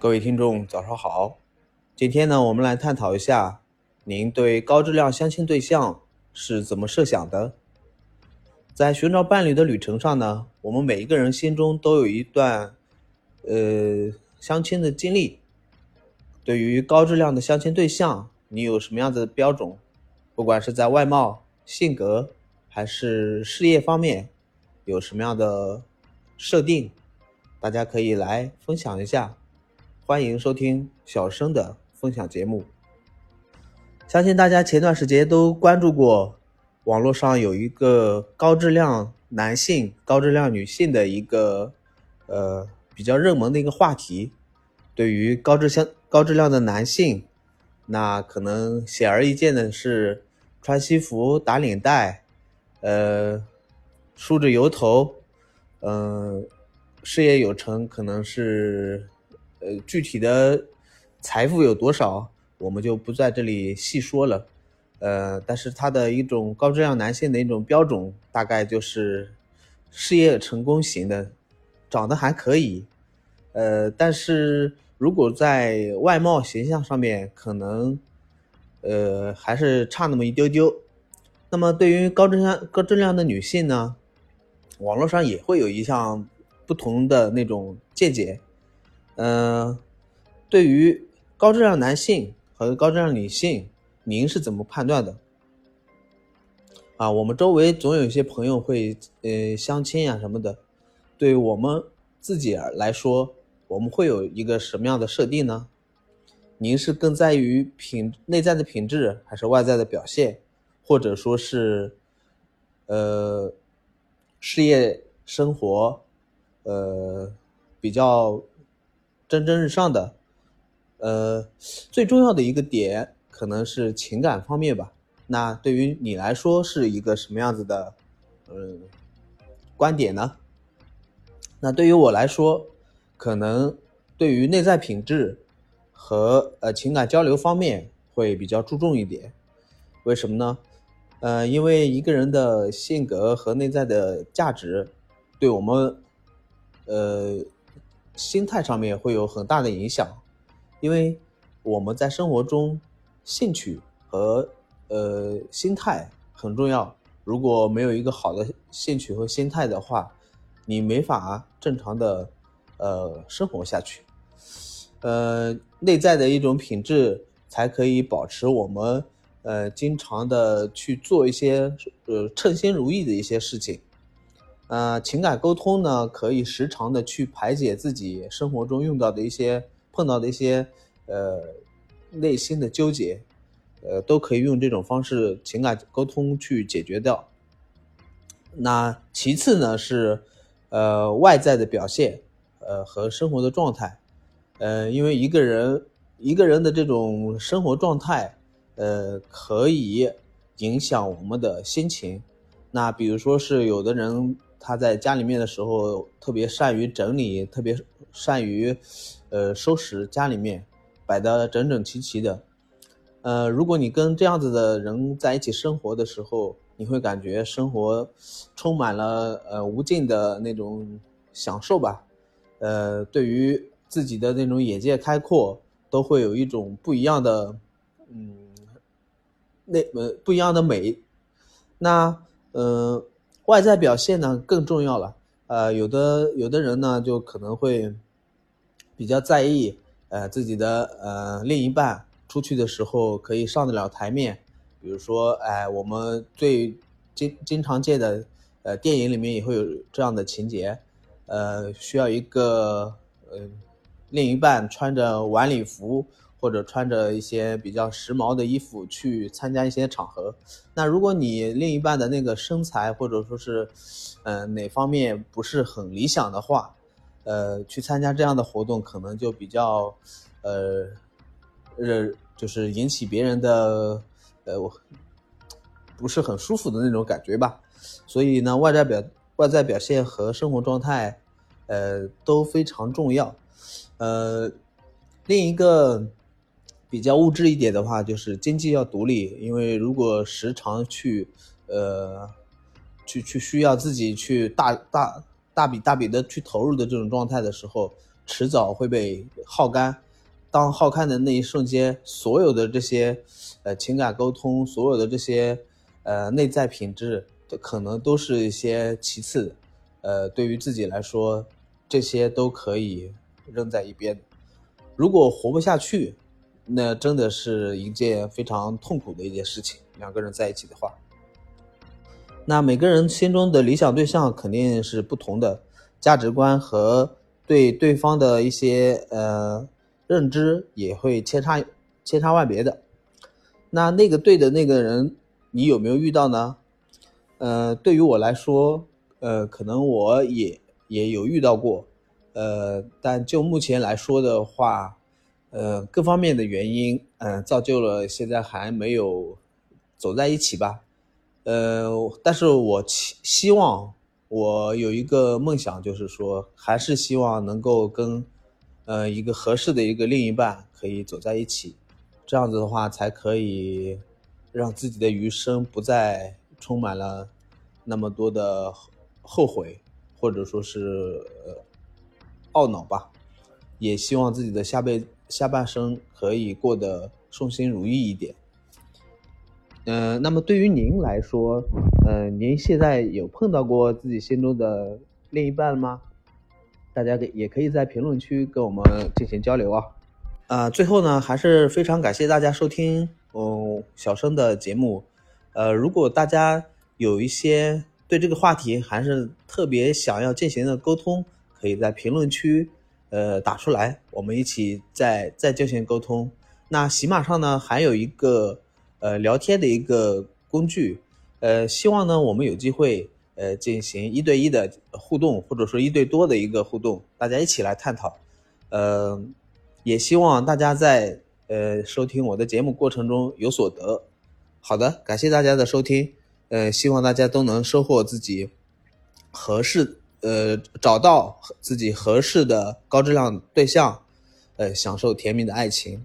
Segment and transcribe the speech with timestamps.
[0.00, 1.40] 各位听众，早上好。
[1.94, 3.60] 今天呢，我们来探讨一下，
[4.04, 6.00] 您对高质量相亲对象
[6.32, 7.52] 是怎么设想的？
[8.72, 12.74] 在寻找伴侣的旅程上呢，我们每一个人心中都有一段，
[13.46, 14.10] 呃，
[14.40, 15.38] 相亲的经历。
[16.44, 19.76] 对于高质量的相亲对象，你有什么样的标准？
[20.34, 22.32] 不管是在外貌、性格，
[22.70, 24.30] 还是事业方面，
[24.86, 25.82] 有什么样的
[26.38, 26.90] 设定？
[27.60, 29.36] 大家可以来分享一下。
[30.10, 32.64] 欢迎收听小生的分享节目。
[34.08, 36.34] 相信大家前段时间都关注过，
[36.82, 41.72] 网络上有一个高质量男性、高质量女性的一个
[42.26, 44.32] 呃比较热门的一个话题。
[44.96, 47.22] 对于高质相高质量的男性，
[47.86, 50.24] 那可能显而易见的是
[50.60, 52.24] 穿西服、打领带，
[52.80, 53.40] 呃，
[54.16, 55.14] 梳着油头，
[55.82, 56.44] 嗯，
[57.04, 59.08] 事业有成，可能是。
[59.60, 60.64] 呃，具体的
[61.20, 64.46] 财富有多少，我们就不在这里细说了。
[64.98, 69.32] 呃，但是他的一种高质量男性的一种标准，大概就是
[69.90, 71.30] 事业成功型的，
[71.88, 72.84] 长得还可以。
[73.52, 77.98] 呃，但是如果在外貌形象上面，可能
[78.82, 80.74] 呃还是差那么一丢丢。
[81.50, 83.96] 那么对于高质量高质量的女性呢，
[84.78, 86.28] 网络上也会有一项
[86.66, 88.38] 不同的那种见解。
[89.16, 89.78] 嗯，
[90.48, 93.68] 对于高质量男性和高质量女性，
[94.04, 95.16] 您是怎么判断的？
[96.96, 100.58] 啊，我们周围总有一些朋友会呃相亲啊什么的，
[101.18, 101.82] 对我们
[102.20, 103.34] 自己来说，
[103.68, 105.66] 我们会有一个什么样的设定呢？
[106.58, 110.38] 您是更在于品内在的品质，还是外在的表现，
[110.82, 111.94] 或者说是
[112.86, 113.52] 呃
[114.40, 116.00] 事业生活
[116.62, 117.30] 呃
[117.80, 118.42] 比较？
[119.30, 120.12] 蒸蒸日上的，
[120.98, 121.46] 呃，
[121.92, 124.92] 最重要的一个点可能是情感方面吧。
[125.28, 127.94] 那对于你来说是一个什么样子的，
[128.52, 128.80] 嗯，
[129.76, 130.32] 观点呢？
[131.60, 132.66] 那对于我来说，
[133.16, 133.78] 可能
[134.18, 135.38] 对于内在品质
[135.92, 139.32] 和呃情感交流方面会比较注重一点。
[140.02, 140.58] 为什么呢？
[141.20, 144.88] 呃，因为一个人的性格和内在的价值，
[145.38, 146.02] 对我们，
[146.86, 147.38] 呃。
[148.20, 150.06] 心态上面会有很大的影响，
[150.80, 151.18] 因为
[151.62, 152.78] 我们在生活中
[153.24, 154.46] 兴趣和
[154.88, 156.94] 呃心态很重要。
[157.24, 160.12] 如果没有一个好的兴趣和心态的话，
[160.66, 162.28] 你没法正常的
[162.76, 164.02] 呃生活下去。
[165.00, 169.02] 呃，内在的一种品质才可以保持我们
[169.42, 173.80] 呃经常的去做一些呃称心如意的一些事情。
[174.70, 180.64] 呃，情感沟通呢，可以时常的去排解自己生活中用到的一些碰到的一些
[181.06, 181.40] 呃
[182.12, 183.20] 内心的纠结，
[183.82, 187.28] 呃，都可以用这种方式情感沟通去解决掉。
[188.54, 190.22] 那其次呢是
[190.68, 192.20] 呃外在的表现，
[192.60, 193.98] 呃和生活的状态，
[194.58, 195.84] 呃，因为一个人
[196.18, 198.36] 一个人的这种生活状态，
[198.76, 200.08] 呃，可以
[200.58, 202.22] 影响我们的心情。
[202.70, 204.38] 那比如说是有的人。
[204.62, 207.74] 他在家里面的时候特别善于整理，特别
[208.12, 208.76] 善于，
[209.30, 210.64] 呃，收拾家里面，
[211.06, 212.42] 摆的整整齐齐的。
[213.22, 218.06] 呃，如果你跟这样子的人在一起生活的时候，你会感觉生活
[218.54, 221.00] 充满了呃无尽的那种
[221.32, 222.04] 享受吧。
[222.58, 227.56] 呃，对于自己的那种眼界开阔，都会有一种不一样的，
[228.10, 228.36] 嗯，
[229.64, 230.98] 那呃不一样的美。
[231.78, 232.22] 那，
[232.52, 233.02] 嗯。
[233.50, 235.16] 外在表现呢更重要了，
[235.48, 237.92] 呃，有的有的人呢就可能会
[238.96, 239.76] 比较在意，
[240.08, 244.38] 呃，自己的呃另一半出去的时候可以上得了台面，
[244.80, 246.72] 比如说，哎，我们最
[247.12, 248.24] 经经常见的，
[248.62, 250.78] 呃，电影里面也会有这样的情节，
[251.26, 252.94] 呃，需要一个
[253.32, 253.38] 呃
[254.10, 256.06] 另一半穿着晚礼服。
[256.40, 260.34] 或者穿着一些比较时髦的衣服去参加一些场合，
[260.72, 263.68] 那如果你另一半的那个身材或者说是，
[264.22, 266.74] 呃哪方面不是很理想的话，
[267.24, 269.94] 呃，去参加这样的活动可能就比较，
[270.40, 270.86] 呃，
[271.76, 274.02] 呃，就是引起别人的，
[274.44, 274.72] 呃我，
[275.98, 277.60] 不是很舒服的那种感觉吧。
[278.06, 279.04] 所以呢，外在表
[279.36, 281.20] 外在表现和生活状态，
[281.66, 283.36] 呃，都非常重要。
[283.98, 284.50] 呃，
[285.26, 286.06] 另一个。
[286.90, 291.28] 比较物质一点的话，就是经济要独立，因为如果时常去，
[291.68, 292.28] 呃，
[293.06, 297.94] 去去需要自己去大大大笔大笔的去投入的这种状态的时候，
[298.26, 299.96] 迟早会被耗干。
[300.50, 303.22] 当耗干的那一瞬间，所有的这些
[303.62, 305.56] 呃情感沟通，所有的这些
[306.02, 307.24] 呃内在品质，
[307.60, 309.54] 可能都是一些其次的。
[310.00, 311.46] 呃，对于自己来说，
[311.88, 313.12] 这些都可以
[313.46, 314.18] 扔在一边。
[314.96, 316.16] 如果活不下去，
[316.72, 319.80] 那真的是一件非常痛苦的一件事情。
[319.98, 320.94] 两个人在一起的话，
[322.44, 325.60] 那每个人心中的理想对象肯定是不同的，
[326.00, 329.68] 价值观和对对方的一些呃
[330.06, 331.64] 认知也会千差
[332.04, 332.82] 千差万别的。
[333.70, 335.14] 那那个对的那个人，
[335.50, 336.56] 你有没有遇到呢？
[337.38, 338.86] 呃，对于我来说。
[339.22, 340.58] 呃，可能我也
[340.88, 341.84] 也有遇到过，
[342.32, 344.96] 呃，但就目前来说的话，
[345.50, 349.36] 呃，各方面的原因，嗯，造就了现在还没有
[349.96, 350.80] 走在一起吧。
[351.44, 351.90] 呃，
[352.22, 353.92] 但是我希希望
[354.28, 358.24] 我有一个梦想，就是说，还是希望能够跟
[358.84, 361.76] 呃一个合适的一个另一半可以走在一起，
[362.26, 363.98] 这样子的话，才可以
[364.52, 367.28] 让自己的余生不再充满了
[367.84, 368.72] 那么多的。
[369.22, 369.78] 后悔，
[370.18, 371.24] 或者说是
[372.52, 373.12] 懊恼吧，
[373.78, 378.34] 也希望自己的下辈下半生可以过得顺心如意一点。
[379.86, 381.64] 嗯，那么对于您来说，
[382.06, 384.98] 嗯，您现在有碰到过自己心中的
[385.30, 386.02] 另一半吗？
[386.92, 388.84] 大家给也可以在评论区跟我们
[389.16, 389.82] 进行交流啊。
[390.48, 395.02] 啊，最后呢，还是非常感谢大家收听嗯小生的节目。
[395.54, 396.62] 呃，如果大家
[396.98, 397.82] 有一些。
[398.10, 401.24] 对这个话题还是特别想要进行的沟通，
[401.54, 402.68] 可以在评论区，
[403.10, 406.30] 呃打出来，我们一起再再进行沟通。
[406.68, 408.60] 那喜马上呢还有一个
[409.00, 411.00] 呃聊天的一个工具，
[411.40, 418.16] 呃希望呢我们有机会呃进行一对一的互动，或者说一对多的一个互动，大家一起来探讨。
[418.70, 419.20] 呃，
[419.82, 424.04] 也希望大家在呃收听我的节目过程中有所得。
[424.60, 426.12] 好的，感谢大家的收听。
[426.50, 428.50] 呃，希望大家都能收获自己
[429.30, 434.02] 合适，呃，找到自己合适的高质量对象，
[434.56, 436.04] 呃，享受甜蜜的爱情。